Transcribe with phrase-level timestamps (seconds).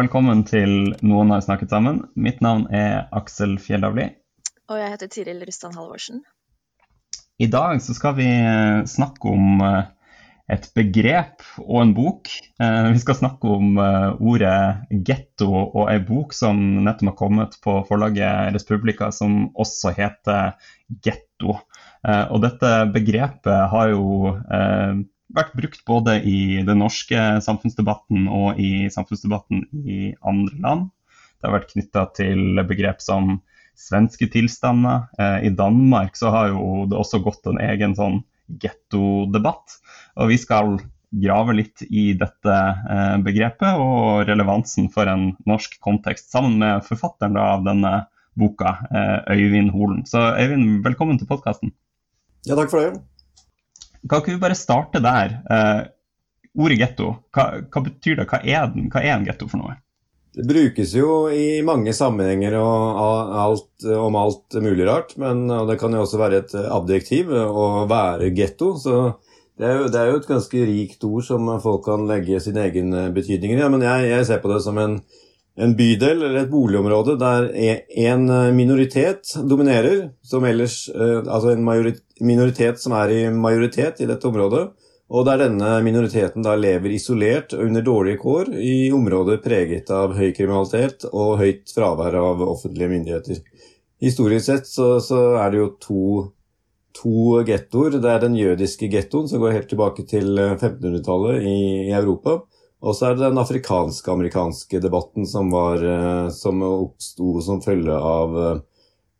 [0.00, 1.98] Velkommen til Noen har snakket sammen.
[2.16, 4.06] Mitt navn er Aksel Fjellavli.
[4.70, 6.22] Og jeg heter Tiril Rustan Halvorsen.
[7.40, 9.90] I dag så skal vi eh, snakke om eh,
[10.56, 12.30] et begrep og en bok.
[12.62, 17.76] Eh, Vi skal snakke om ordet getto og ei bok som nettopp har kommet på
[17.90, 20.54] forlaget Respublika, som også heter
[21.04, 21.58] Getto.
[22.08, 24.30] Og dette begrepet har jo
[25.36, 30.88] vært brukt både i den norske samfunnsdebatten og i samfunnsdebatten i andre land.
[31.40, 33.38] Det har vært knytta til begrep som
[33.80, 35.06] svenske tilstander.
[35.18, 38.20] Eh, I Danmark så har jo det også gått en egen sånn
[38.60, 39.78] gettodebatt.
[40.20, 40.76] Og vi skal
[41.10, 47.38] grave litt i dette eh, begrepet og relevansen for en norsk kontekst, sammen med forfatteren
[47.40, 47.94] av denne
[48.38, 50.04] boka, eh, Øyvind Holen.
[50.06, 51.74] Så Øyvind, velkommen til podkasten.
[52.46, 53.00] Ja, takk for det.
[54.08, 55.40] Kan ikke vi bare starte der?
[55.50, 55.80] Eh,
[56.60, 58.26] ordet getto, hva, hva, betyr det?
[58.30, 58.90] Hva er, den?
[58.92, 59.76] hva er en getto for noe?
[60.30, 66.04] Det brukes jo i mange sammenhenger alt, om alt mulig rart, men det kan jo
[66.04, 68.76] også være et adjektiv å være getto.
[68.78, 69.00] Så
[69.58, 72.60] det er, jo, det er, jo, et ganske rikt ord som folk kan legge sin
[72.62, 73.58] egen betydning i.
[73.58, 75.00] Ja, men jeg, jeg, ser på det som en,
[75.58, 77.50] en bydel eller et boligområde der
[78.06, 81.66] en minoritet dominerer, som ellers eh, Altså en
[82.20, 84.68] minoritet som er i majoritet i dette området,
[85.10, 90.14] og der denne minoriteten da lever isolert og under dårlige kår i områder preget av
[90.14, 93.40] høy kriminalitet og høyt fravær av offentlige myndigheter.
[94.00, 96.04] Historisk sett så, så er det jo to,
[96.96, 97.98] to gettoer.
[97.98, 101.58] Det er den jødiske gettoen, som går helt tilbake til 1500-tallet i,
[101.90, 102.38] i Europa.
[102.80, 108.38] Og så er det den afrikanske-amerikanske debatten som, var, eh, som oppsto som følge av
[108.38, 108.62] uh,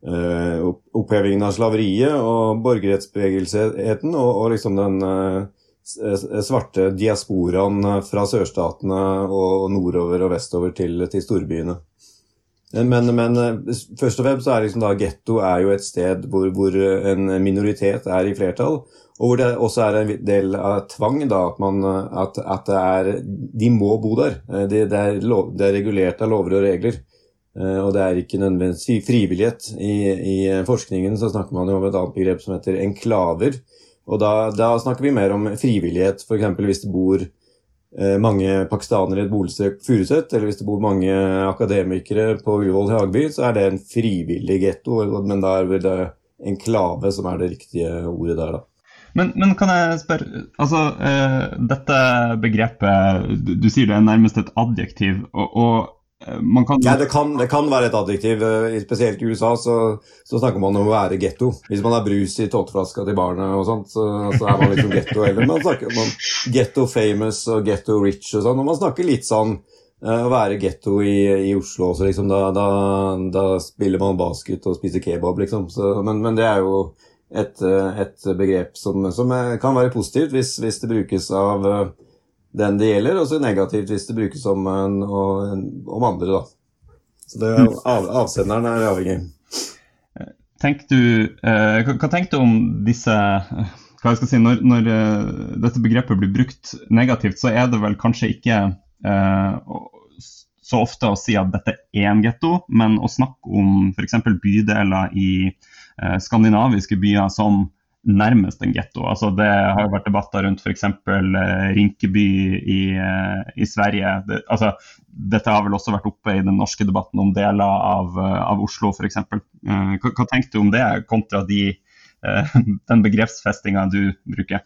[0.00, 5.42] opphevingen av slaveriet og borgerrettsbevegelsen og, og, liksom den uh,
[6.40, 11.76] svarte diasporaen fra sørstatene og nordover og vestover til, til storbyene.
[12.70, 13.36] Men, men,
[13.98, 18.30] først og fremst så er liksom da getto et sted hvor, hvor en minoritet er
[18.30, 18.84] i flertall,
[19.20, 23.10] og hvor det også er en del av tvang, da, at, man, at, at er,
[23.20, 24.38] de må bo der.
[24.48, 26.96] Eh, det, det, er lov, det, er regulert av lover og regler.
[27.58, 29.72] Eh, og det er ikke nødvendigvis frivillighet.
[29.74, 33.58] I, I, forskningen så snakker man jo om et annet begrep som heter enklaver.
[34.10, 36.46] Og da, da snakker vi mer om frivillighet, f.eks.
[36.58, 41.12] hvis det bor eh, mange pakistanere i et boligstrøk Furuset, eller hvis det bor mange
[41.46, 45.02] akademikere på Ullevål Hageby, så er det en frivillig getto.
[45.20, 46.00] Men da er vel det
[46.50, 48.66] enklave som er det riktige ordet der, da.
[49.18, 51.96] Men, men, kan jeg spørre Altså, uh, dette
[52.38, 55.24] begrepet du, du, sier det er nærmest et adjektiv.
[55.34, 55.88] og, og
[56.20, 56.78] kan...
[56.84, 58.42] Ja, det kan, det kan, være et adjektiv.
[58.44, 59.76] Uh, spesielt i USA så,
[60.24, 61.52] så, snakker man om å være getto.
[61.68, 64.94] Hvis man har brus i tåteflaska til barnet og sånt, så, så, er man liksom
[64.94, 65.24] getto.
[65.26, 66.14] Eller man snakker om
[66.52, 68.60] getto famous og getto rich og sånn.
[68.60, 69.58] Og man snakker litt sånn
[70.00, 71.16] å være getto i,
[71.50, 72.28] i, Oslo også, liksom.
[72.30, 72.66] Da, da,
[73.32, 75.68] da, spiller man basket og spiser kebab, liksom.
[75.72, 76.86] Så, men, men det er jo
[77.30, 79.32] et, eh, et begrep som, som,
[79.62, 81.84] kan være positivt hvis, hvis, det brukes av eh,
[82.56, 86.30] den det gjelder, og så negativt hvis det brukes om, om andre.
[86.32, 86.96] Da.
[87.30, 87.52] Så det,
[87.86, 89.18] av, avsenderen er avhengig.
[90.60, 90.98] Tenk du,
[91.46, 93.14] eh, hva tenker du om disse
[94.00, 94.86] hva jeg skal si, Når, når
[95.60, 98.58] dette begrepet blir brukt negativt, så er det vel kanskje ikke
[99.04, 99.80] eh,
[100.70, 104.16] så ofte å si at dette er en getto, men å snakke om f.eks.
[104.40, 105.30] bydeler i
[106.02, 107.66] Eh, skandinaviske byer som
[108.08, 109.04] nærmest en getto.
[109.08, 110.84] Altså det har jo vært debatter rundt f.eks.
[110.88, 112.26] Eh, Rinkeby
[112.58, 114.14] i, eh, i Sverige.
[114.28, 114.72] Det, altså,
[115.06, 118.94] dette har vel også vært oppe i den norske debatten om deler av, av Oslo
[118.94, 119.20] f.eks.
[119.20, 121.62] Eh, hva, hva tenker du om det, kontra de,
[122.24, 122.58] eh,
[122.90, 124.64] den begrepsfestinga du bruker?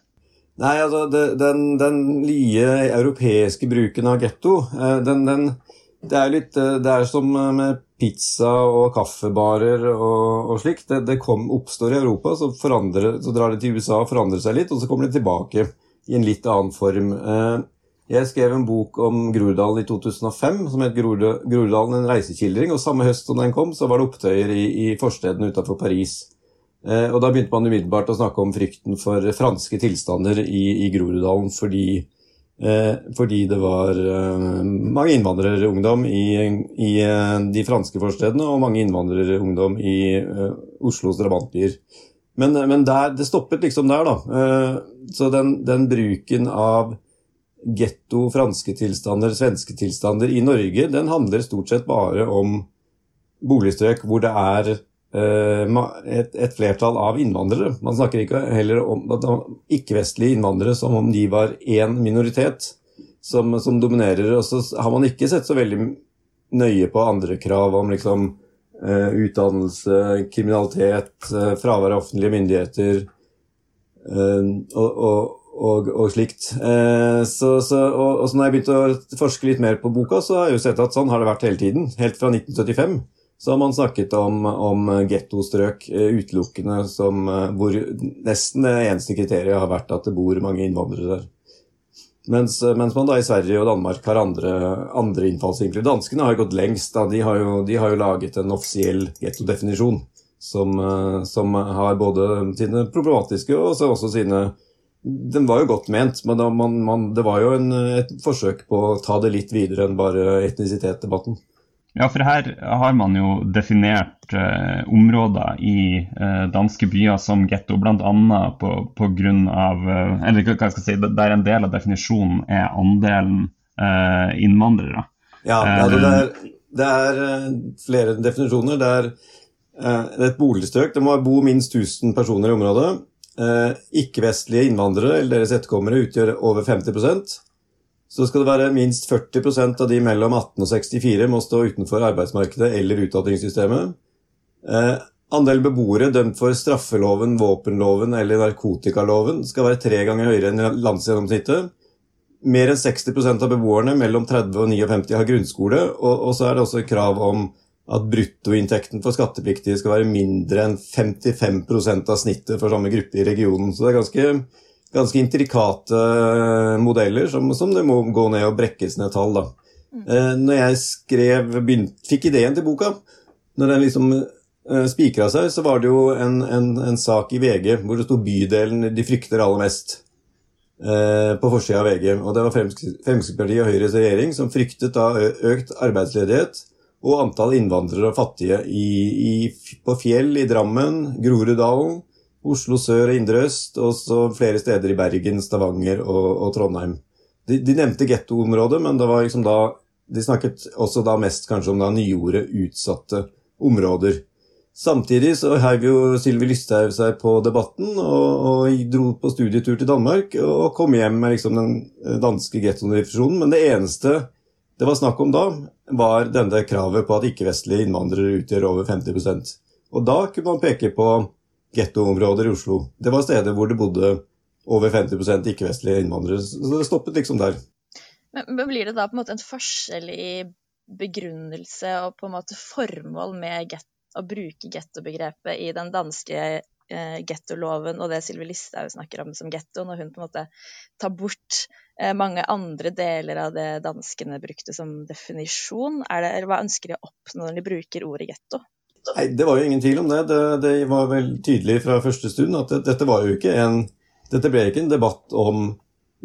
[0.55, 5.49] Nei, altså Den, den lie europeiske bruken av getto, eh, den, den,
[6.05, 10.87] det er litt Det er som med pizza og kaffebarer og, og slikt.
[10.89, 14.57] Det, det kom, oppstår i Europa, så, så, drar de til USA og forandrer seg
[14.57, 15.69] litt, og så kommer de tilbake
[16.05, 17.13] i en litt annen form.
[17.15, 17.57] Eh,
[18.15, 22.75] jeg skrev en bok om Groruddalen i 2005 som het Groruddalen en reisekildring.
[22.75, 26.19] og Samme høst som den kom, så var det opptøyer i, i forstedene utenfor Paris.
[26.85, 30.91] Eh, og Da begynte man umiddelbart å snakke om frykten for franske tilstander i, i
[30.93, 32.03] Groruddalen fordi
[33.17, 36.25] fordi det var eh, mange innvandrerungdom i,
[36.79, 41.75] i eh, de franske forstedene og mange innvandrerungdom i eh, Oslos drabantbyer.
[42.39, 44.15] Men, men der, det stoppet liksom der, da.
[44.39, 44.77] Eh,
[45.15, 46.95] så den, den bruken av
[47.65, 52.61] getto, franske tilstander, svenske tilstander i Norge, den handler stort sett bare om
[53.45, 54.83] boligstrøk hvor det er eh,
[55.15, 57.75] et, et, flertall av innvandrere.
[57.85, 59.05] Man snakker ikke heller om
[59.71, 62.73] ikke-vestlige innvandrere som om de var én minoritet
[63.23, 64.33] som, som, dominerer.
[64.35, 65.79] Og så har man ikke sett så veldig
[66.55, 68.27] nøye på andre krav om liksom,
[68.83, 70.01] eh, utdannelse,
[70.33, 76.49] kriminalitet, eh, fravær av offentlige myndigheter eh, og, og og, og slikt.
[76.59, 80.19] Eh, så, så, og, og, så når jeg begynte å forske litt mer på boka,
[80.23, 81.85] så har jeg jo sett at sånn har det vært hele tiden.
[82.01, 82.97] Helt fra 1975
[83.45, 87.75] så har man snakket om, om gettostrøk eh, utelukkende som eh, hvor
[88.25, 91.27] nesten det eneste kriteriet har vært at det bor mange innvandrere der.
[92.33, 94.55] Mens, eh, mens man da i Sverige og Danmark har andre,
[94.97, 95.85] andre innfallsvinkler.
[95.85, 96.97] Danskene har jo gått lengst.
[96.97, 97.05] Da.
[97.11, 100.01] De, har jo, de har jo laget en offisiell gettodefinisjon
[100.41, 100.73] som,
[101.29, 102.25] som har både
[102.57, 104.45] sine problematiske og også sine
[105.05, 107.69] den var jo godt ment, men man, man, det var jo en,
[108.01, 111.37] et forsøk på å ta det litt videre enn bare etnisitetsdebatten.
[111.95, 117.77] Ja, for her har man jo definert eh, områder i eh, danske byer som getto,
[117.79, 118.41] bl.a.
[118.59, 122.43] på, på grunn av eh, Eller hva skal jeg si, der en del av definisjonen
[122.51, 123.45] er andelen
[123.79, 125.05] eh, innvandrere.
[125.47, 127.49] Ja, altså det, er, det er
[127.85, 128.81] flere definisjoner.
[128.81, 130.91] Det er eh, et boligstrøk.
[130.97, 132.89] Det må bo minst 1000 personer i området.
[133.39, 133.71] Eh,
[134.03, 137.39] ikke-vestlige innvandrere eller deres etterkommere utgjør over 50
[138.11, 142.05] Så skal det være minst 40% av de mellom 18 og 64 må stå utenfor
[142.11, 143.95] arbeidsmarkedet eller utdanningssystemet.
[144.69, 144.93] Eh,
[145.35, 151.73] andelen beboere dømt for straffeloven, våpenloven eller narkotikaloven skal være tre ganger høyere enn landsgjennomsnittet.
[152.45, 156.57] Mer enn 60% av beboerne mellom 30 og 59 har grunnskole, og, og så er
[156.57, 157.47] det også krav om
[157.85, 163.25] at bruttoinntekten for skattepliktige skal være mindre enn 55% av snittet for samme gruppe i
[163.27, 163.73] regionen.
[163.73, 164.29] Så det er ganske,
[164.95, 165.99] ganske intrikate
[166.81, 169.35] modeller som, som, det må gå ned og brekkes ned tall.
[169.35, 169.45] da.
[169.95, 170.05] Mm.
[170.05, 172.93] Eh, når jeg skrev, begynt, fikk ideen til boka,
[173.59, 177.39] når den liksom eh, spikra seg, så var det jo en, en, en, sak i
[177.43, 180.01] VG hvor det sto 'bydelen de frykter aller mest'.
[180.75, 182.17] Eh, på forsida av VG.
[182.19, 186.59] Og det var Fremskrittspartiet og Høyres regjering som fryktet da økt arbeidsledighet
[187.05, 188.89] og antall innvandrere og fattige i,
[189.29, 192.01] i, på Fjell i Drammen, Groruddalen,
[192.45, 196.99] Oslo sør og indre øst, og så flere steder i Bergen, Stavanger og, og Trondheim.
[197.49, 199.57] De, de nevnte gettoområdet, men det var liksom da,
[200.13, 203.25] de snakket også da mest kanskje om da nyordet utsatte
[203.61, 204.21] områder.
[204.75, 209.87] Samtidig så heiv jo Sylvi Lysthaug seg på debatten og, og, dro på studietur til
[209.87, 213.39] Danmark og kom hjem med liksom den danske gettodefinisjonen.
[213.39, 214.17] Men det eneste
[214.75, 215.45] det var snakk om da,
[215.95, 219.53] var denne kravet på at ikke-vestlige innvandrere utgjør over 50%
[219.95, 221.07] Og da kunne man peke på
[221.75, 222.79] gettoområder i Oslo.
[222.97, 224.11] Det var steder hvor det bodde
[224.65, 226.41] over 50 ikke-vestlige innvandrere.
[226.41, 227.57] Så det stoppet liksom der.
[228.35, 230.29] Men Blir det da på en måte en forskjell i
[230.85, 237.17] begrunnelse og på en måte formål med get, å bruke gettobegrepet i den danske eh,
[237.27, 240.45] gettoloven og det Sylvi Listhaug snakker om som getto, når hun på en måte
[241.01, 241.65] tar bort
[242.01, 246.01] Eh, mange andre deler av det danskene brukte som definisjon?
[246.03, 248.59] Det, eller hva ønsker de å oppnå når de bruker ordet getto?
[249.13, 250.23] Nei, Det var jo ingen tvil om det.
[250.31, 253.85] Det, det var vel tydelig fra første stund at det, dette var jo ikke en
[254.25, 255.67] Dette ble ikke en debatt om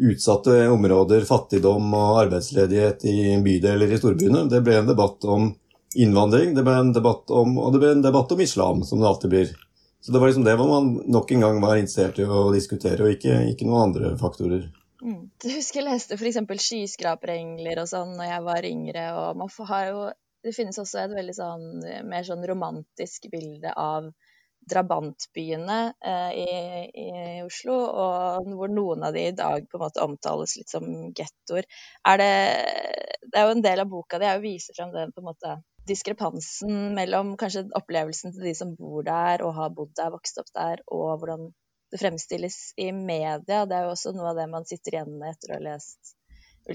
[0.01, 4.47] utsatte områder, fattigdom og arbeidsledighet i bydeler i storbyene.
[4.49, 5.51] Det ble en debatt om
[5.93, 9.07] innvandring, det ble en debatt om, og det ble en debatt om islam, som det
[9.07, 9.53] alltid blir.
[10.01, 13.17] Så det var liksom det man nok en gang var interessert i å diskutere, og
[13.19, 14.65] ikke, ikke noen andre faktorer.
[15.01, 15.29] Mm.
[15.43, 16.39] Jeg husker jeg leste f.eks.
[16.65, 19.05] skyskraperengler og sånn når jeg var yngre.
[19.17, 20.03] og man har jo,
[20.41, 21.65] Det finnes også et veldig sånn
[22.09, 24.09] mer sånn romantisk bilde av
[24.69, 26.45] drabantbyene eh, i,
[27.01, 27.09] i,
[27.45, 30.85] Oslo, og hvor noen av de i dag på en måte omtales litt som
[31.17, 31.65] gettoer.
[32.07, 32.31] Er det,
[33.25, 35.57] det er jo en del av boka di å vise frem den på en måte
[35.89, 40.51] diskrepansen mellom kanskje opplevelsen til de som bor der og har bodd der, vokst opp
[40.53, 41.49] der, og hvordan
[41.91, 43.65] det fremstilles i media.
[43.65, 46.15] Det er jo også noe av det man sitter igjen med etter å ha lest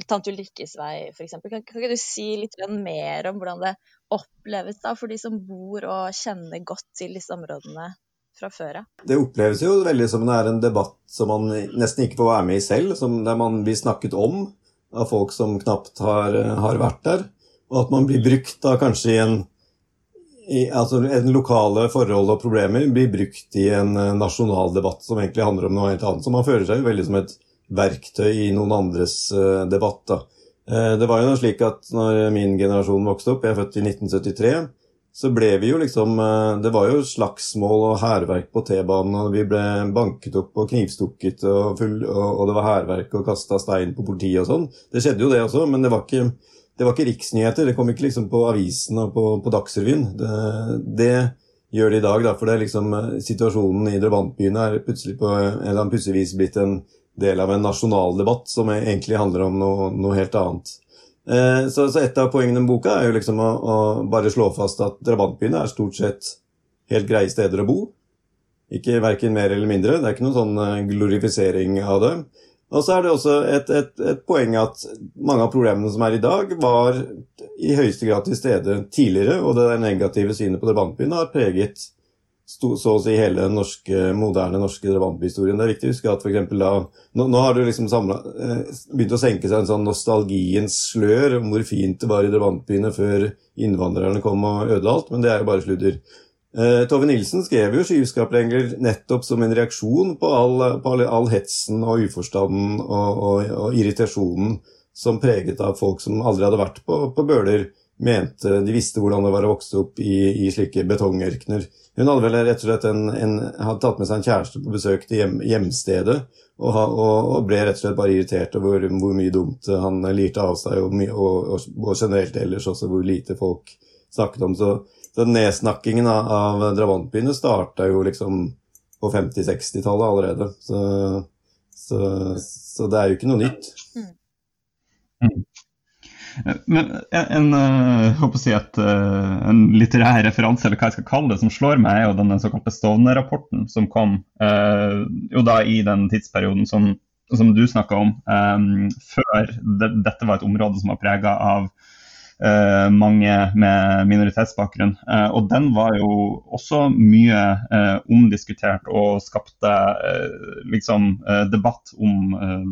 [0.06, 1.36] Tante Ulrikkes vei, f.eks.
[1.42, 3.76] Kan, kan ikke du si litt mer om hvordan det
[4.12, 7.92] oppleves da for de som bor og kjenner godt til disse områdene
[8.36, 8.88] fra før av?
[9.06, 12.48] Det oppleves jo veldig som det er en debatt som man nesten ikke får være
[12.50, 14.48] med i selv, som der man blir snakket om
[14.96, 17.28] av folk som knapt har, har vært der,
[17.72, 19.38] og at man blir brukt da kanskje i en
[20.46, 25.18] i, altså en lokale forhold og problemer blir brukt i en eh, nasjonal debatt som
[25.18, 26.22] egentlig handler om noe helt annet.
[26.22, 27.32] Så man føler seg jo veldig som et
[27.74, 29.16] verktøy i noen andres
[29.70, 30.02] debatt.
[30.06, 30.22] da.
[30.98, 33.84] Det var jo noe slik at når min generasjon vokste opp, jeg er født i
[33.86, 34.52] 1973,
[35.16, 36.18] så ble vi jo liksom
[36.60, 39.62] Det var jo slagsmål og hærverk på T-banen, og vi ble
[39.96, 44.42] banket opp og knivstukket, og, full, og, det var hærverk og kasta stein på politiet
[44.42, 44.68] og sånn.
[44.92, 46.28] Det skjedde jo det også, men det var ikke
[46.76, 47.66] det var ikke riksnyheter.
[47.66, 50.10] Det kom ikke liksom på avisen og på, på Dagsrevyen.
[50.18, 50.32] Det,
[50.98, 51.14] det,
[51.76, 55.16] gjør det i dag, da, for det er liksom eh, situasjonen i drabantbyene er plutselig
[55.20, 56.78] på en eller annen vis blitt en
[57.20, 60.72] del av en nasjonal debatt som egentlig handler om noe, noe helt annet.
[61.26, 63.76] Eh, så, så, et av poengene med boka er jo liksom å, å
[64.10, 66.34] bare slå fast at drabantbyene er stort sett
[66.92, 67.78] helt greie steder å bo.
[68.76, 69.98] Ikke verken mer eller mindre.
[69.98, 72.14] Det er ikke noen sånn eh, glorifisering av det.
[72.74, 74.80] Og så er det også et, et, et, poeng at
[75.14, 76.98] mange av problemene som er i dag, var
[77.62, 81.92] i høyeste grad til stede tidligere, og det negative synet på drabantbyen har preget
[82.46, 85.58] så å si hele den norske, moderne norske drabantbyhistorien.
[85.58, 86.70] Det er viktig å huske at for da
[87.16, 91.40] Nå, nå har det liksom samlet, eh, begynt å senke seg en sånn nostalgiens slør
[91.40, 95.32] om hvor fint det var i drabantbyene før innvandrerne kom og ødela alt, men det
[95.32, 95.98] er jo bare sludder.
[96.56, 101.26] Eh, Tove Nilsen skrev jo 'Skivskraplenger' nettopp som en reaksjon på all, på all, all
[101.28, 104.60] hetsen og uforstanden og, og, og, irritasjonen
[104.96, 107.66] som preget av folk som aldri hadde vært på, på Bøler,
[108.00, 111.66] mente de visste hvordan det var å vokse opp i, i slike betongørkener.
[111.96, 114.74] Hun hadde vel rett og slett en, en, hadde tatt med seg en kjæreste på
[114.74, 116.16] besøk til hjem, hjemstedet,
[116.60, 120.44] og, og, ble rett og slett bare irritert over hvor, hvor mye dumt han lirte
[120.44, 123.72] av seg, og, og, generelt ellers også hvor lite folk
[124.12, 124.54] snakket om.
[124.56, 124.70] Så
[125.16, 128.50] så nedsnakkingen av, av drabantbyene starta jo liksom
[129.00, 130.48] på 50-60-tallet allerede.
[130.60, 130.80] Så,
[131.72, 132.00] så,
[132.42, 133.70] så, det er jo ikke noe nytt.
[133.96, 134.10] Mm.
[136.66, 141.52] Men en, en, si at, en, litterær referanse, eller hva jeg skal kalle det, som
[141.52, 145.02] slår meg, er jo den såkalte Stovner-rapporten som kom eh,
[145.32, 146.92] jo da i den tidsperioden som,
[147.32, 151.70] som du snakka om, eh, før det, dette var et område som var prega av
[152.36, 154.90] Uh, mange med minoritetsbakgrunn.
[155.08, 157.38] Uh, og den var jo også mye
[157.72, 160.34] uh, omdiskutert og skapte eh,
[160.68, 162.66] liksom eh, debatt om eh,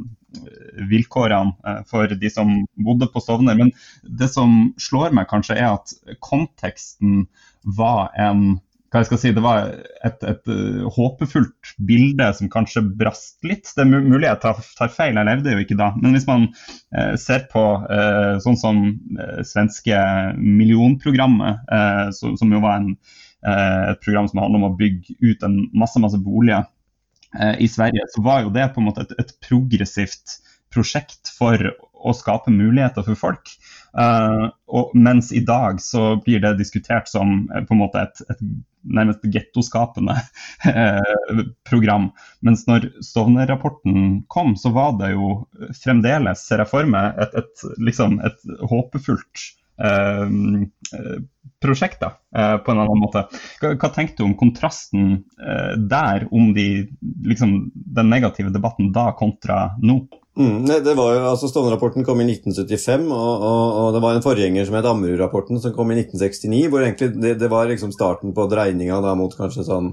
[0.91, 2.53] vilkårene for de som
[2.87, 3.59] bodde på Stovner.
[3.59, 3.73] Men
[4.03, 7.27] det som slår meg kanskje er at konteksten
[7.65, 8.59] var en
[8.95, 9.73] hva jeg skal si, Det var
[10.07, 13.67] et, et uh, håpefullt bilde som kanskje brast litt.
[13.75, 15.91] Det er mulig jeg tar, tar, feil, jeg levde jo ikke da.
[15.99, 16.47] Men hvis man
[16.95, 18.85] eh, ser på eh, sånn som
[19.43, 19.99] svenske
[20.39, 21.67] millionprogrammet,
[22.15, 22.93] så, som jo var en,
[23.43, 26.69] et program som handler om å bygge ut en masse, masse boliger
[27.59, 30.37] i Sverige, så var jo det på en måte et, et progressivt
[30.75, 31.71] prosjekt for
[32.05, 33.53] å skape muligheter for folk.
[33.95, 38.23] Uh, og mens i dag så blir det diskutert som uh, på en måte et,
[38.33, 38.43] et
[38.85, 40.17] nærmest gettoskapende
[40.69, 42.11] uh, program.
[42.45, 45.37] Mens når Stovner-rapporten kom, så var det jo
[45.81, 49.49] fremdeles, ser jeg for meg, et, et, liksom et håpefullt
[51.65, 52.11] prosjekt da,
[52.63, 53.25] på en annen måte.
[53.59, 55.17] Hva, hva tenker du om kontrasten
[55.91, 56.67] der, om de,
[57.27, 60.03] liksom, den negative debatten da kontra nå?
[60.35, 64.25] Mm, det var jo, altså Stovner-rapporten kom i 1975, og, og, og, det var en
[64.25, 66.65] forgjenger som het Ammerud-rapporten, som kom i 1969.
[66.73, 69.93] hvor egentlig Det, det var liksom starten på dreininga da mot kanskje sånn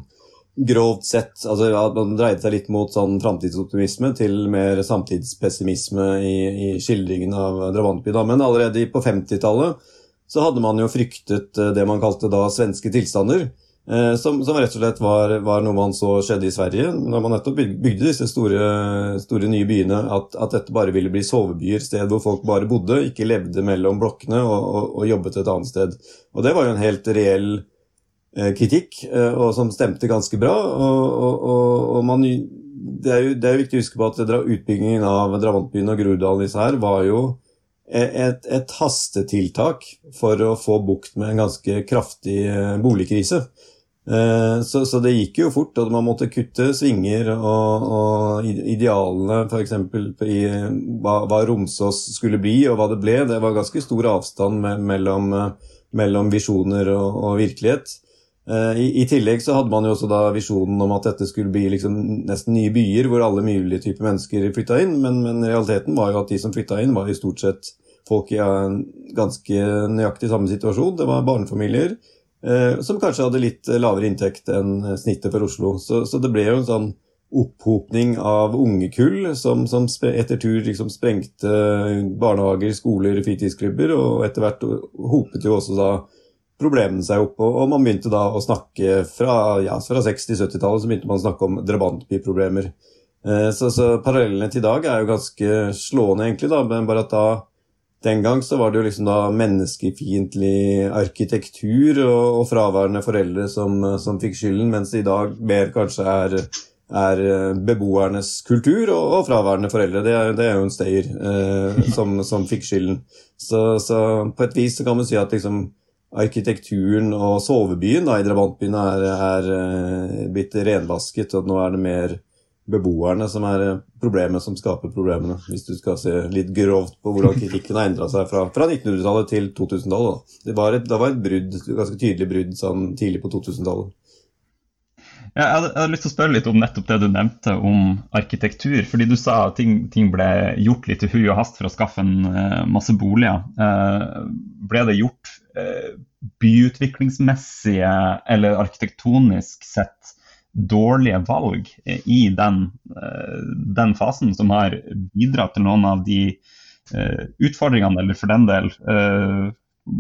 [0.56, 6.36] grovt sett altså at Man dreide seg litt mot sånn framtidsoptimisme til mer samtidspessimisme i,
[6.52, 8.12] i skildringen av Drabantby.
[8.16, 8.26] Da.
[8.28, 9.92] Men allerede på 50-tallet
[10.32, 13.50] så hadde man jo fryktet eh, det man kalte da svenske tilstander.
[13.90, 17.24] Eh, som, som, rett og slett var, var, noe man så skjedde i Sverige når
[17.24, 20.04] man nettopp bygde disse store, store nye byene.
[20.14, 24.00] At, at, dette bare ville bli sovebyer, sted hvor folk bare bodde, ikke levde mellom
[24.00, 26.00] blokkene og, og, og jobbet et annet sted.
[26.36, 27.52] Og det var jo en helt reell
[28.32, 30.56] kritikk, eh, og som stemte ganske bra.
[30.56, 31.48] Og,
[31.98, 35.36] og man, det, er jo, det, er jo, viktig å huske på at utbyggingen av
[35.42, 37.24] Drabantbyen og Groruddalen her var jo
[37.92, 39.84] et, et, hastetiltak
[40.16, 43.42] for å få bukt med en ganske kraftig eh, boligkrise.
[44.08, 49.42] Eh, så, så, det gikk jo fort, og man måtte kutte svinger og, og idealene
[49.44, 49.76] f.eks.
[50.24, 50.40] i
[51.04, 53.18] hva, hva, Romsås skulle bli og hva det ble.
[53.28, 55.36] Det var ganske stor avstand mellom,
[55.92, 58.00] mellom visjoner og, og virkelighet.
[58.50, 61.54] Eh, I, I, tillegg så hadde man jo også da visjonen om at dette skulle
[61.54, 61.98] bli liksom
[62.30, 66.24] nesten nye byer hvor alle mulige typer mennesker flytta inn, men, men, realiteten var jo
[66.24, 67.76] at de som flytta inn, var i stort sett
[68.10, 68.82] folk i en
[69.16, 70.98] ganske nøyaktig samme situasjon.
[70.98, 71.96] Det var barnefamilier
[72.42, 75.76] Eh, som kanskje hadde litt lavere inntekt enn snittet for Oslo.
[75.82, 76.88] Så, så det ble jo en sånn
[77.32, 81.52] opphopning av unge kull som, som etter tur liksom sprengte
[82.20, 84.66] barnehager, skoler, fritidsklubber, og etter hvert
[85.14, 85.92] hopet jo også da
[86.62, 87.42] problemene seg opp.
[87.44, 91.48] Og, man begynte da å snakke fra, ja, fra 60-70-tallet så begynte man å snakke
[91.48, 92.72] om drabantbyproblemer.
[93.54, 97.12] Så, så, parallellene til i dag er jo ganske slående, egentlig, da, men bare at
[97.14, 97.26] da
[98.04, 103.78] den gang så var det jo liksom da menneskefiendtlig arkitektur og, og, fraværende foreldre som,
[104.02, 106.36] som, fikk skylden, mens det i dag mer kanskje er,
[107.04, 107.22] er
[107.68, 110.02] beboernes kultur og, og, fraværende foreldre.
[110.08, 113.04] Det er, det er jo en stayer eh, som, som, fikk skylden.
[113.38, 114.02] Så, så,
[114.34, 115.68] på et vis så kan man si at liksom
[116.12, 121.82] arkitekturen og sovebyen da, i drabantbyen er, er, er blitt renvasket, og nå er det
[121.86, 122.18] mer
[122.72, 125.38] beboerne som er eh, problemet som skaper problemene.
[125.48, 129.32] Hvis du skal se litt grovt på hvordan kritikken har endra seg fra, fra 1900-tallet
[129.32, 130.38] til 2000-tallet.
[130.46, 133.98] Det, var et, det var et brudd, ganske tydelig brudd sånn tidlig på 2000-tallet.
[135.32, 137.54] Ja, jeg, hadde, jeg hadde lyst til å spørre litt om nettopp det du nevnte
[137.56, 137.84] om
[138.20, 138.82] arkitektur.
[138.88, 140.28] fordi Du sa at ting, ting ble
[140.60, 143.46] gjort litt i hui og hast for å skaffe en uh, masse boliger.
[143.56, 144.28] Uh,
[144.68, 145.32] ble det gjort
[146.42, 147.92] byutviklingsmessige
[148.30, 150.16] eller arkitektonisk sett
[150.52, 151.70] dårlige valg
[152.06, 152.64] i den,
[152.96, 153.40] eh,
[153.76, 154.76] den, fasen, som har
[155.14, 156.22] bidratt til noen av de
[156.92, 158.72] uh, utfordringene, eller for den del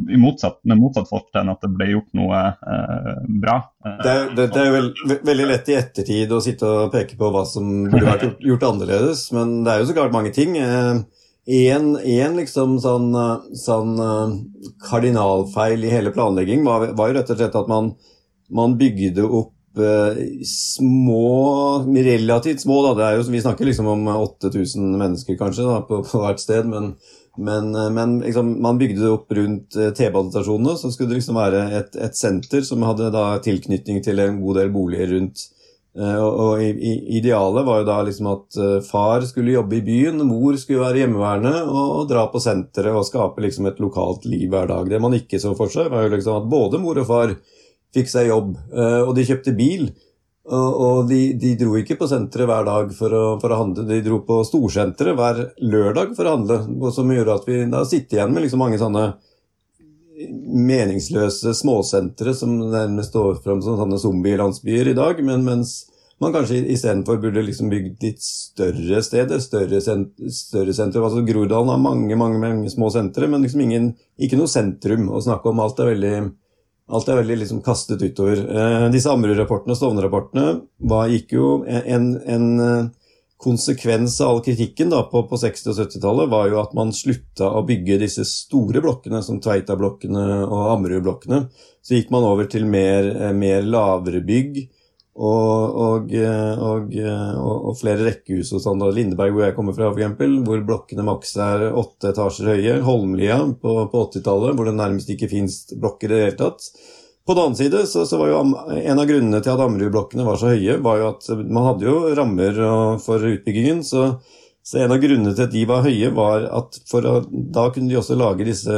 [0.09, 3.55] i motsatt, med motsatt fortegn at det ble gjort noe eh, bra.
[4.03, 4.91] Det det, det er vel,
[5.25, 8.67] veldig lett i ettertid å sitte og peke på hva som burde vært gjort, gjort
[8.69, 10.53] annerledes, men det er jo så klart mange ting.
[11.49, 13.07] En, en liksom sånn,
[13.57, 13.95] sånn,
[14.85, 17.95] kardinalfeil i hele planlegging var, var, jo rett og slett at man,
[18.53, 22.93] man bygde opp Eh, små, relativt små, da.
[22.95, 26.67] Det er jo, vi snakker liksom om 8000 mennesker kanskje da, på, på hvert sted.
[26.67, 26.93] Men,
[27.37, 30.75] men, eh, men liksom, man bygde det opp rundt eh, T-banestasjonene.
[30.77, 34.61] Så skulle det liksom være et, et, senter som hadde da tilknytning til en god
[34.61, 35.47] del boliger rundt.
[35.91, 40.85] Og, og Idealet var jo da liksom at far skulle jobbe i byen, mor skulle
[40.85, 44.87] være hjemmeværende og dra på senteret og skape liksom et lokalt liv hver dag.
[44.87, 47.35] Det man ikke så for seg, var jo liksom at både mor og far
[47.95, 49.89] fikk seg jobb, eh, og de kjøpte bil.
[50.51, 53.99] Og de, de dro ikke på senteret hver dag for å, for å, handle, de
[54.03, 56.57] dro på storsenteret hver lørdag for å handle.
[56.95, 59.05] Som gjorde at vi da sitter igjen med liksom mange sånne
[60.29, 65.21] meningsløse småsentre som nærmest står fram som sånne zombielandsbyer i dag.
[65.25, 65.75] Men mens
[66.21, 71.07] man kanskje istedenfor burde liksom bygd litt større steder, større, sent, større sentrum.
[71.07, 73.89] Altså Groruddalen har mange, mange, mange små sentre, men liksom ingen,
[74.21, 75.63] ikke noe sentrum å snakke om.
[75.63, 76.15] Alt er veldig
[76.91, 78.41] Alt er veldig liksom kastet utover.
[78.51, 82.89] Eh, disse Ammerud-rapportene og Stovner-rapportene gikk jo en, en, eh,
[83.41, 87.49] konsekvens av all kritikken da, på, på 60- og 70-tallet var jo at man slutta
[87.57, 91.41] å bygge disse store blokkene, som Tveita-blokkene og Ammerud-blokkene.
[91.81, 94.61] Så gikk man over til mer, eh, mer lavere bygg
[95.11, 98.85] og, og, og, og, flere rekkehus og sånn.
[98.95, 102.79] Lindeberg, hvor jeg kommer fra, f.eks., hvor blokkene maks er åtte etasjer høye.
[102.85, 106.71] Holmlia på, på 80-tallet, hvor det nærmest ikke fins blokker i det hele tatt.
[107.25, 110.39] På den annen side så, så, var jo en av grunnene til at Ammerud-blokkene var
[110.41, 112.61] så høye, var jo at man hadde jo rammer
[113.03, 113.83] for utbyggingen.
[113.85, 114.15] så
[114.63, 117.97] så En av grunnene til at de var høye, var at å, da kunne de
[117.97, 118.75] også lage disse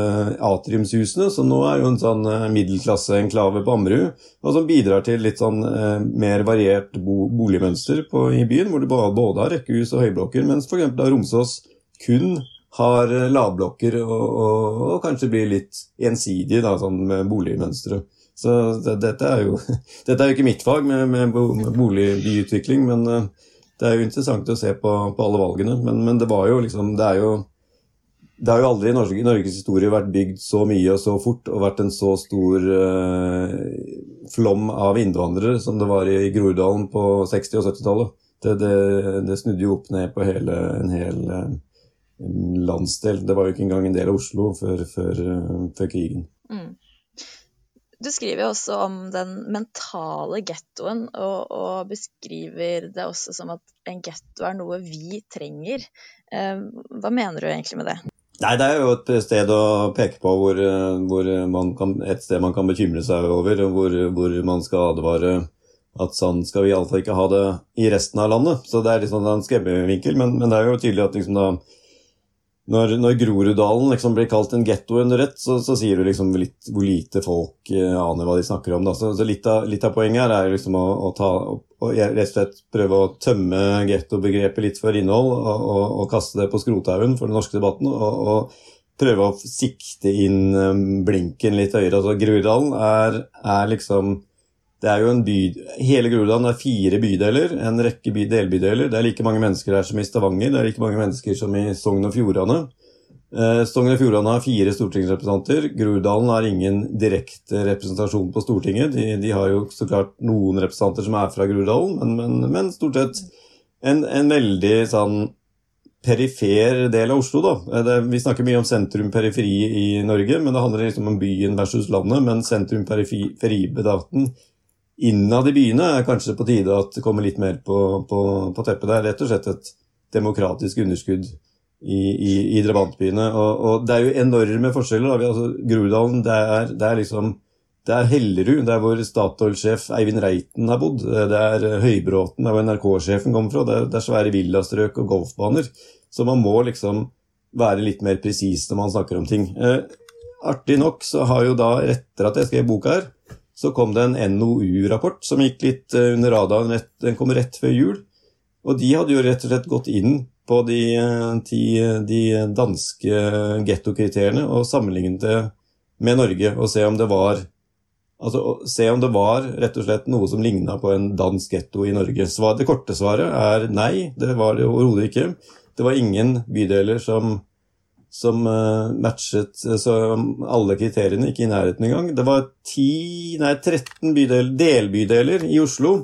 [0.47, 5.19] atriumshusene, som nå er jo en sånn eh, middelklasseenklave på Ammerud, og som bidrar til
[5.25, 9.91] litt sånn eh, mer variert bo, boligmønster på, i byen, hvor du både har rekkehus
[9.97, 10.95] og høyblokker, mens f.eks.
[11.03, 11.57] Romsås
[12.05, 12.39] kun
[12.79, 18.07] har eh, lavblokker og, og, og, kanskje blir litt ensidig da, sånn med boligmønsteret.
[18.35, 19.57] Så det, dette, er jo,
[20.07, 21.33] dette er jo ikke mitt fag med, med
[21.77, 26.21] boligbyutvikling, men uh, det er jo interessant å se på, på alle valgene, men, men,
[26.21, 27.31] det var jo liksom Det er jo,
[28.37, 31.49] det har jo aldri i Norge, Norges historie vært bygd så mye og så fort
[31.51, 33.53] og vært en så stor uh,
[34.33, 38.13] flom av innvandrere som det var i, Groruddalen på 60- og 70-tallet.
[38.43, 38.73] Det, det,
[39.29, 41.53] det, snudde jo opp ned på hele, en hel uh,
[42.67, 43.21] landsdel.
[43.23, 46.25] Det var jo ikke engang en del av Oslo før, før, uh, før krigen.
[46.51, 46.73] Mm.
[48.03, 53.63] Du skriver jo også om den mentale gettoen, og, og, beskriver det også som at
[53.89, 55.85] en getto er noe vi trenger.
[56.33, 56.59] Eh,
[56.99, 57.97] hva mener du egentlig med det?
[58.43, 59.63] Nei, Det er jo et sted å
[59.95, 60.59] peke på hvor,
[61.07, 61.27] hvor
[61.79, 65.35] kan, et sted man kan bekymre seg over, og hvor, hvor man skal advare
[66.01, 67.43] at sånn skal vi iallfall ikke ha det
[67.83, 68.65] i resten av landet.
[68.69, 71.37] Så det er litt sånn en skremmevinkel, men, men, det er jo tydelig at liksom
[71.37, 71.47] da
[72.71, 76.29] når, når Groruddalen liksom blir kalt en getto under ett, så, så, sier du liksom
[76.39, 78.87] litt, hvor lite folk eh, aner hva de snakker om.
[78.95, 82.21] Så, så litt, av, litt, av, poenget her er liksom å, å, ta, å rett
[82.23, 86.61] og slett prøve å tømme gettobegrepet litt for innhold, og, og, og, kaste det på
[86.63, 87.91] skrothaugen for den norske debatten.
[87.91, 88.53] og,
[89.03, 91.97] prøve å sikte inn um, blinken litt høyere.
[91.97, 94.19] Altså, Groruddalen er, er liksom
[94.83, 95.39] det er jo en by,
[95.79, 98.89] Hele Groruddalen er fire bydeler, en rekke by, delbydeler.
[98.91, 101.55] Det er like mange mennesker her som i Stavanger, det er like mange mennesker som
[101.55, 102.65] i Sogn og Fjordane.
[103.33, 105.69] Eh, Sogn og Fjordane har fire stortingsrepresentanter.
[105.77, 108.91] Groruddalen har ingen direkte representasjon på Stortinget.
[108.97, 112.75] De, de, har jo så klart noen representanter som er fra Groruddalen, men, men, men,
[112.75, 113.23] stort sett
[113.87, 115.19] en, en veldig sånn
[116.03, 117.39] perifer del av Oslo.
[117.39, 117.83] da.
[117.87, 121.87] Det, vi snakker mye om sentrum-periferi i Norge, men det handler liksom om byen versus
[121.87, 122.19] landet.
[122.27, 124.33] Men sentrum-periferi-debatten
[124.97, 127.77] innad i byene er kanskje på tide at det kommer litt mer på,
[128.09, 128.19] på,
[128.53, 128.89] på teppet.
[128.89, 129.71] Det er rett og slett et
[130.13, 133.29] demokratisk underskudd i, i, i drabantbyene.
[133.31, 135.17] Og, og, det er jo enorme forskjeller.
[135.17, 135.31] Da.
[135.31, 137.33] Altså, Groruddalen, det er, det er liksom
[137.83, 141.01] det er Hellerud, der hvor Statoil-sjef Eivind Reiten har bodd.
[141.03, 143.65] Det er Høybråten, der hvor NRK-sjefen kommer fra.
[143.67, 145.67] Det er, det er svære villastrøk og golfbaner.
[146.13, 147.09] Så man må liksom
[147.59, 149.49] være litt mer presis når man snakker om ting.
[149.57, 149.81] Eh,
[150.47, 153.09] artig nok så har jo da, etter at jeg skrev boka her,
[153.55, 156.73] så kom det en NOU-rapport som gikk litt eh, under radaren.
[157.01, 157.97] Den kom rett før jul.
[158.63, 160.81] Og de hadde jo rett og slett gått inn på de,
[161.49, 162.21] de, eh, de
[162.55, 163.25] danske
[163.67, 165.41] gettokriteriene og sammenlignet det
[166.03, 167.45] med Norge, og se om det var
[168.23, 171.83] Altså, Se om det var rett og slett noe som ligna på en dansk getto
[171.83, 172.23] i Norge.
[172.31, 175.25] Svar, det korte svaret er nei, det var det overhodet ikke.
[175.75, 177.41] Det var ingen bydeler som,
[178.13, 179.93] som uh, matchet så
[180.45, 182.11] alle kriteriene, ikke i nærheten engang.
[182.13, 186.03] Det var 10, nei, 13 bydel, delbydeler i Oslo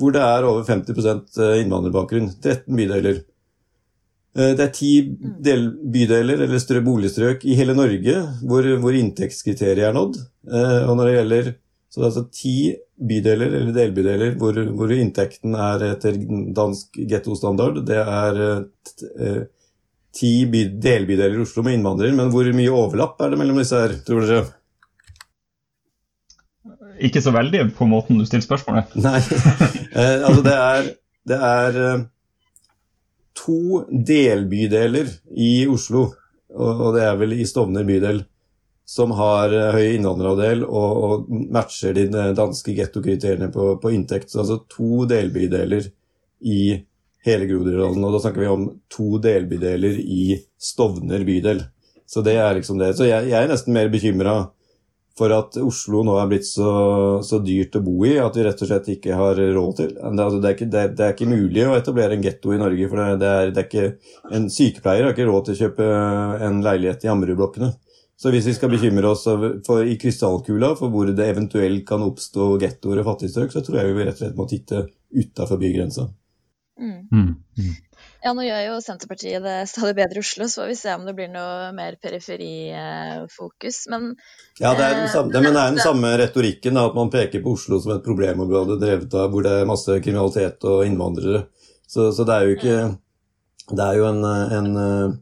[0.00, 2.30] hvor det er over 50 eh, innvandrerbakgrunn.
[2.40, 3.18] 13 bydeler.
[4.32, 4.92] Eh, det er ti
[5.92, 10.16] bydeler eller boligstrøk i hele Norge hvor, hvor inntektskriteriet er nådd.
[10.48, 11.52] Eh, og når det gjelder
[11.92, 12.56] så det er altså ti
[13.08, 16.16] bydeler eller delbydeler hvor, hvor inntekten er etter
[16.56, 17.82] dansk gettostandard.
[17.84, 19.42] Det er eh,
[20.12, 22.14] ti by, delbydeler i Oslo med innvandrere.
[22.16, 24.42] Men hvor mye overlapp er det mellom disse her, tror dere?
[27.02, 28.92] Ikke så veldig på måten du stiller spørsmålet.
[29.00, 29.20] Nei,
[29.98, 30.90] eh, altså det er,
[31.32, 32.02] det er eh,
[33.38, 36.10] to delbydeler i Oslo,
[36.52, 38.22] og det er vel i Stovner bydel,
[38.88, 44.30] som har eh, høy innvandrerandel og, og, matcher de danske gettokriteriene på, på inntekt.
[44.30, 45.88] Så altså to delbydeler
[46.42, 46.62] i
[47.26, 48.02] hele Groruddalen.
[48.04, 50.24] Og da snakker vi om to delbydeler i
[50.58, 51.62] Stovner bydel.
[52.08, 52.92] Så det er liksom det.
[52.98, 54.36] Så jeg, jeg er nesten mer bekymra
[55.18, 56.70] for at Oslo nå er blitt så,
[57.24, 59.92] så, dyrt å bo i at vi rett og slett ikke har råd til.
[59.92, 62.60] Det, altså, det, er, ikke, det, det er, ikke, mulig å etablere en getto i
[62.60, 62.88] Norge.
[62.88, 63.86] for er, ikke,
[64.32, 65.88] En sykepleier har ikke råd til å kjøpe
[66.48, 67.72] en leilighet i Ammerudblokkene.
[68.22, 69.24] Så hvis vi skal bekymre oss
[69.66, 73.96] for, i krystallkula for hvor det eventuelt kan oppstå gettoer og fattigstrøk, så tror jeg
[73.96, 76.06] vi rett og slett må titte utafor bygrensa.
[76.82, 77.00] Mm.
[77.12, 77.32] Mm.
[77.58, 77.74] mm.
[78.22, 81.06] Ja, nå gjør jo Senterpartiet det stadig bedre i Oslo, så får vi se om
[81.06, 83.80] det blir noe mer periferifokus.
[83.90, 84.12] Men
[84.60, 87.56] Ja, det er den samme, men det er den samme retorikken, at man peker på
[87.56, 91.46] Oslo som et problemområde drevet av hvor det er masse kriminalitet og innvandrere.
[91.86, 92.76] Så, så det er jo ikke
[93.72, 95.20] Det er jo en, en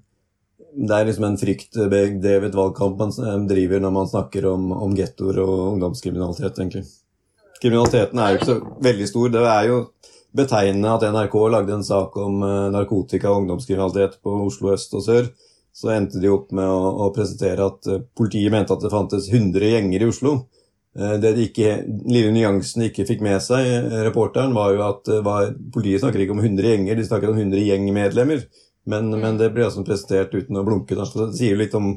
[0.70, 5.54] det er liksom en fryktdrevet valgkamp man driver når man snakker om, om gettoer og
[5.72, 6.84] ungdomskriminalitet, egentlig.
[7.60, 9.32] Kriminaliteten er jo ikke så veldig stor.
[9.34, 9.80] Det er jo
[10.36, 15.04] betegnende at NRK lagde en sak om eh, narkotika og ungdomskriminalitet på Oslo øst og
[15.06, 15.30] sør.
[15.74, 19.28] Så endte de opp med å, å presentere at uh, politiet mente at det fantes
[19.30, 20.32] 100 gjenger i Oslo.
[20.98, 21.76] Uh, det de ikke,
[22.10, 23.68] lille nyansen de ikke fikk med seg,
[24.08, 27.62] reporteren, var jo at var, politiet snakker ikke om 100 gjenger, de snakker om 100
[27.68, 28.42] gjengmedlemmer.
[28.90, 30.98] Men, men det ble altså presentert uten å blunke.
[30.98, 31.06] Da.
[31.06, 31.92] Så det sier litt om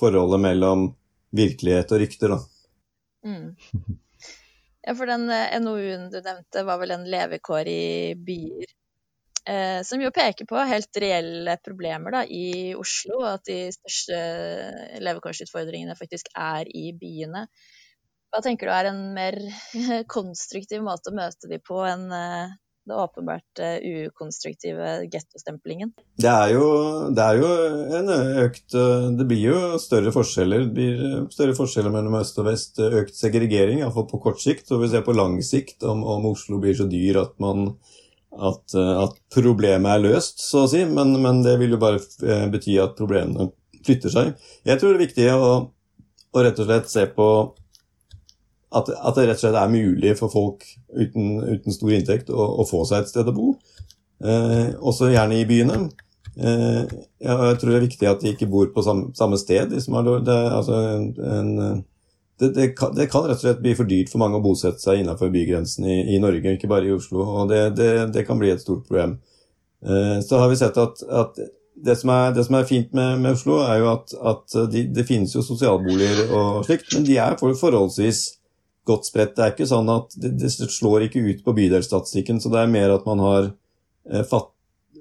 [0.00, 0.88] forholdet mellom
[1.36, 2.34] virkelighet og rykter.
[2.34, 2.40] Da.
[3.28, 4.00] Mm.
[4.82, 8.70] Ja, for den eh, NOU-en du nevnte, var vel en levekår i byer.
[9.48, 14.18] Eh, som jo peker på helt reelle problemer da, i Oslo, og at de største
[15.04, 17.46] levekårsutfordringene faktisk er i byene.
[18.30, 19.38] Hva tenker du er en mer
[20.16, 25.92] konstruktiv måte å møte de på enn eh, det åpenbart uh, ukonstruktive gettostemplingen?
[26.16, 26.32] Det
[27.16, 27.50] det er jo
[27.98, 28.10] en
[28.44, 30.66] økt eh, Det blir jo større forskjeller.
[30.66, 32.80] Det blir eh, større forskjeller mellom øst og vest.
[32.80, 34.70] Økt segregering, iallfall på kort sikt.
[34.72, 37.72] Og vi ser på lang sikt om, om Oslo blir så dyr at, man,
[38.36, 40.84] at, at problemet er løst, så å si.
[40.88, 42.00] Men, men, det vil jo bare
[42.52, 43.50] bety at problemene
[43.86, 44.34] flytter seg.
[44.68, 45.50] Jeg tror det er viktig å,
[46.32, 47.30] å rett og slett se på
[48.70, 52.38] at, at, det rett og slett er mulig for folk uten, uten stor inntekt å,
[52.62, 53.54] å, få seg et sted å bo.
[54.22, 55.80] Eh, også gjerne i byene.
[56.38, 56.82] Eh,
[57.20, 59.74] jeg tror det er viktig at de ikke bor på samme, samme sted.
[59.74, 59.80] De
[60.26, 61.82] det, altså en,
[62.40, 64.80] det, det, kan, det, kan, rett og slett bli for dyrt for mange å bosette
[64.80, 67.26] seg innenfor bygrensen i, i Norge, ikke bare i Oslo.
[67.26, 69.18] og Det, kan bli et stort problem.
[69.82, 71.40] Eh, så har vi sett at, at
[71.74, 74.86] det, som er, det, som er, fint med, med Oslo, er jo at, at de,
[74.94, 78.28] det finnes jo sosialboliger og slikt, men de er forholdsvis
[78.88, 79.34] godt spredt.
[79.36, 82.72] Det er ikke sånn at det, det slår ikke ut på bydelsstatistikken, så det er
[82.72, 84.50] mer at man har eh, fatt,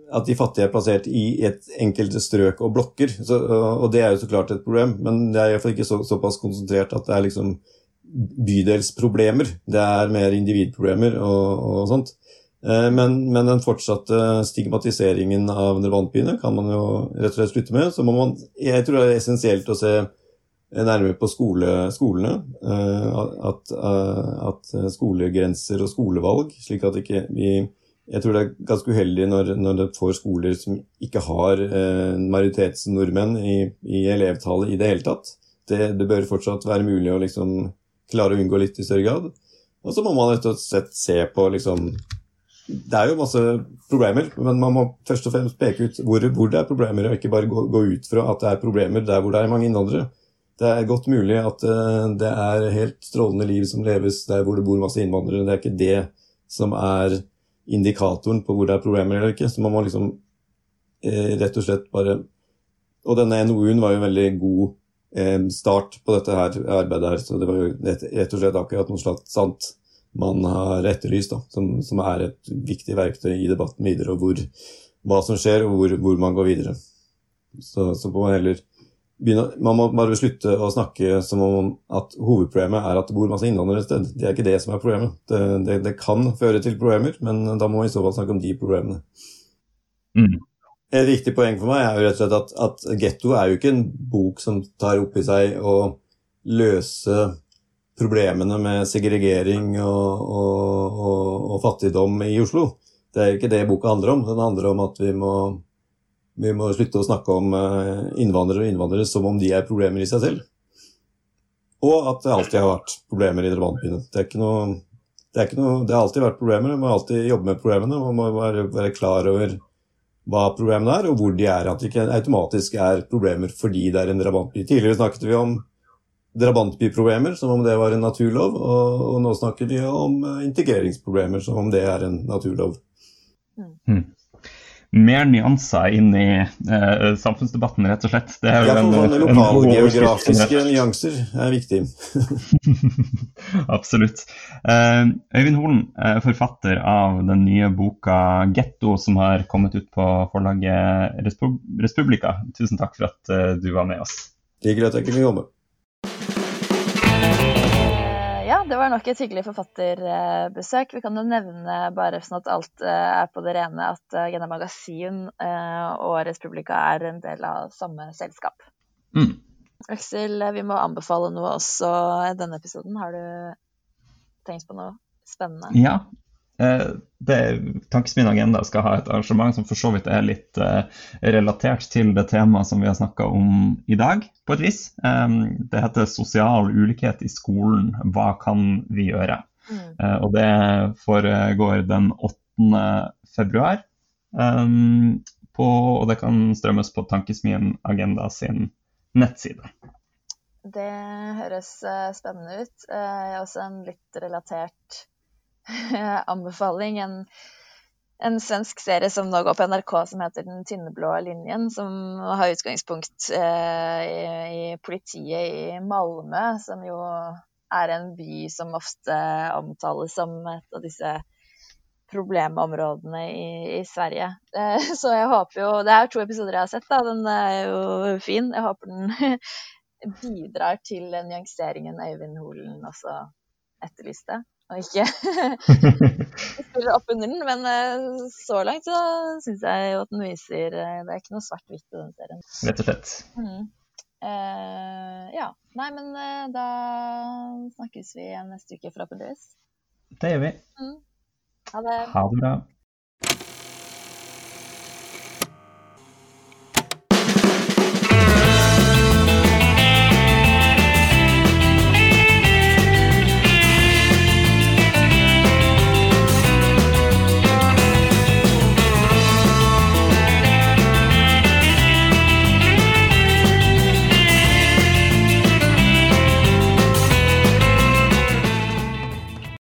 [0.09, 3.11] at de fattige er plassert i et enkelte strøk og blokker.
[3.13, 6.01] Så, og det er jo så klart et problem, men det er iallfall ikke så,
[6.07, 7.53] såpass konsentrert at det er liksom
[8.49, 9.51] bydelsproblemer.
[9.69, 12.15] Det er mer individproblemer og, og sånt.
[12.65, 16.81] Eh, men, men, den fortsatte stigmatiseringen av drabantbyene kan man jo
[17.15, 17.93] rett og slett slutte med.
[17.95, 19.93] Så må man, jeg tror det er essensielt å se
[20.75, 22.35] nærmere på skole, skolene.
[22.61, 27.69] Eh, at, eh, at, skolegrenser og skolevalg, slik at ikke vi
[28.09, 31.59] Jeg tror det er ganske uheldig når, når det får skoler som ikke har
[32.17, 35.29] majoritetsnordmenn i, i elevtallet i det hele tatt.
[35.69, 37.51] Det, det, bør fortsatt være mulig å liksom
[38.09, 39.29] klare å unngå litt i større grad.
[39.85, 41.91] Og så må man rett og slett se på liksom
[42.69, 43.41] det er jo masse
[43.89, 47.17] problemer, men man må først og fremst peke ut hvor, hvor det er problemer, og
[47.17, 49.65] ikke bare gå, gå, ut fra at det er problemer der hvor det er mange
[49.69, 50.09] innvandrere.
[50.59, 54.59] Det er godt mulig at uh, det er helt strålende liv som leves der hvor
[54.59, 55.45] det bor masse innvandrere.
[55.47, 55.99] Det er ikke det
[56.51, 57.21] som er
[57.69, 59.47] indikatoren på hvor det er problemer eller ikke.
[59.47, 62.19] Så man må liksom uh, rett og slett bare
[63.07, 67.21] Og denne NOU-en var jo en veldig god uh, start på dette her arbeidet her,
[67.23, 69.73] så det var jo rett og slett akkurat noe slags sant
[70.11, 74.39] man har etterlyst, da, som, som, er et viktig verktøy i debatten videre, og hvor,
[75.07, 76.73] hva som skjer, og hvor, hvor man går videre.
[77.61, 78.61] Så, så må man heller
[79.19, 83.31] begynne, Man må bare slutte å snakke som om at hovedproblemet er at det bor
[83.31, 84.11] masse innvandrere et sted.
[84.15, 85.17] Det er ikke det som er problemet.
[85.29, 88.35] Det, det, det, kan føre til problemer, men da må vi i så fall snakke
[88.35, 89.01] om de problemene.
[90.17, 90.39] Mm.
[90.89, 93.59] Et viktig poeng for meg er jo rett og slett at, at Getto er jo
[93.59, 95.75] ikke en bok som tar opp i seg å
[96.49, 97.27] løse
[97.99, 102.65] problemene med segregering og, og, og, og, fattigdom i Oslo.
[103.13, 104.23] Det er ikke det boka handler om.
[104.27, 105.33] Den handler om at vi må,
[106.39, 110.03] vi må slutte å snakke om eh, innvandrere og innvandrere som om de er problemer
[110.03, 110.43] i seg selv.
[111.85, 114.01] Og at det alltid har vært problemer i drabantbyene.
[114.11, 114.25] Det,
[115.35, 116.73] det, det, har alltid vært problemer.
[116.73, 118.01] Man må alltid jobbe med problemene.
[118.03, 119.55] Man må være, være klar over
[120.29, 121.71] hva problemene er, og hvor de er.
[121.71, 124.65] At det ikke automatisk er problemer fordi det er en drabantby.
[124.67, 125.55] Tidligere snakket vi om
[126.39, 128.55] drabantbyproblemer, som om det var en naturlov.
[128.59, 132.77] Og, og, nå snakker vi om eh, integreringsproblemer, som om det er en naturlov.
[133.87, 134.03] Mm.
[134.89, 138.31] Mer nyanser inn i eh, samfunnsdebatten, rett og slett.
[138.41, 141.83] Det er ja, for sånne lokalgeografiske nyanser er viktig.
[143.77, 144.23] Absolutt.
[144.63, 145.03] Eh,
[145.37, 151.21] Øyvind Holen, eh, forfatter av den nye boka 'Getto', som har kommet ut på forlaget
[151.83, 152.39] Respublika.
[152.57, 154.17] Tusen takk for at eh, du var med oss.
[154.65, 155.47] Hyggelig at jeg kunne jobbe
[158.89, 160.93] var nok et hyggelig forfatterbesøk.
[160.97, 164.29] Vi kan jo nevne, bare sånn at alt eh, er på det rene, at eh,
[164.33, 168.65] Gena Magasin eh, og Respublika er en del av samme selskap.
[169.17, 169.35] Mm.
[169.89, 171.91] Aksel, vi må anbefale noe også
[172.31, 172.97] i denne episoden.
[172.99, 173.23] Har du
[174.49, 174.95] tenkt på noe
[175.29, 175.71] spennende?
[175.77, 175.99] Ja,
[177.89, 180.87] Tankesmien Agenda skal ha et arrangement som for så vidt er litt uh,
[181.23, 184.79] relatert til det temaet som vi har snakka om i dag, på et vis.
[185.03, 189.89] Um, det heter 'Sosial ulikhet i skolen hva kan vi gjøre?' Mm.
[190.01, 190.51] Uh, og det
[191.05, 193.11] foregår den 8.
[193.35, 193.83] februar.
[194.33, 195.21] Um,
[195.53, 195.67] på,
[195.99, 198.71] og det kan strømmes på Tankesmien Agenda sin
[199.13, 199.69] nettside.
[200.63, 200.89] Det
[201.37, 201.69] høres
[202.17, 202.87] spennende ut.
[202.89, 205.03] Jeg er også en litt relatert
[206.33, 206.99] anbefaling.
[206.99, 207.25] En,
[208.23, 212.53] en, svensk serie som nå går på NRK som heter Den tynneblå linjen, som har
[212.53, 214.21] utgangspunkt eh, i,
[214.73, 216.99] i, politiet i Malmö, som jo
[217.69, 219.17] er en by som ofte
[219.55, 221.19] omtales som et av disse
[222.09, 224.31] problemområdene i, i Sverige.
[224.57, 227.03] Eh, så jeg håper jo Det er to episoder jeg har sett, da.
[227.05, 228.53] Den er jo fin.
[228.55, 229.35] Jeg håper den
[230.21, 233.19] bidrar til nyanseringen Øyvind Holen også
[233.83, 235.05] etterlyste og ikke
[236.69, 237.41] spiller opp under den.
[237.47, 238.99] Men uh, så langt så
[239.45, 242.43] syns jeg jo at den viser uh, Det er ikke noe svart-hvitt i den serien.
[242.69, 243.13] Rett og slett.
[243.39, 243.69] Mm.
[244.19, 245.51] Uh, ja.
[245.79, 246.09] Nei, men
[246.53, 246.65] da
[247.77, 249.45] snakkes vi igjen neste uke, forhåpentligvis.
[250.19, 250.51] Det gjør vi.
[250.81, 250.97] Mm.
[251.73, 251.97] Ha det.
[252.15, 252.53] Ha det bra.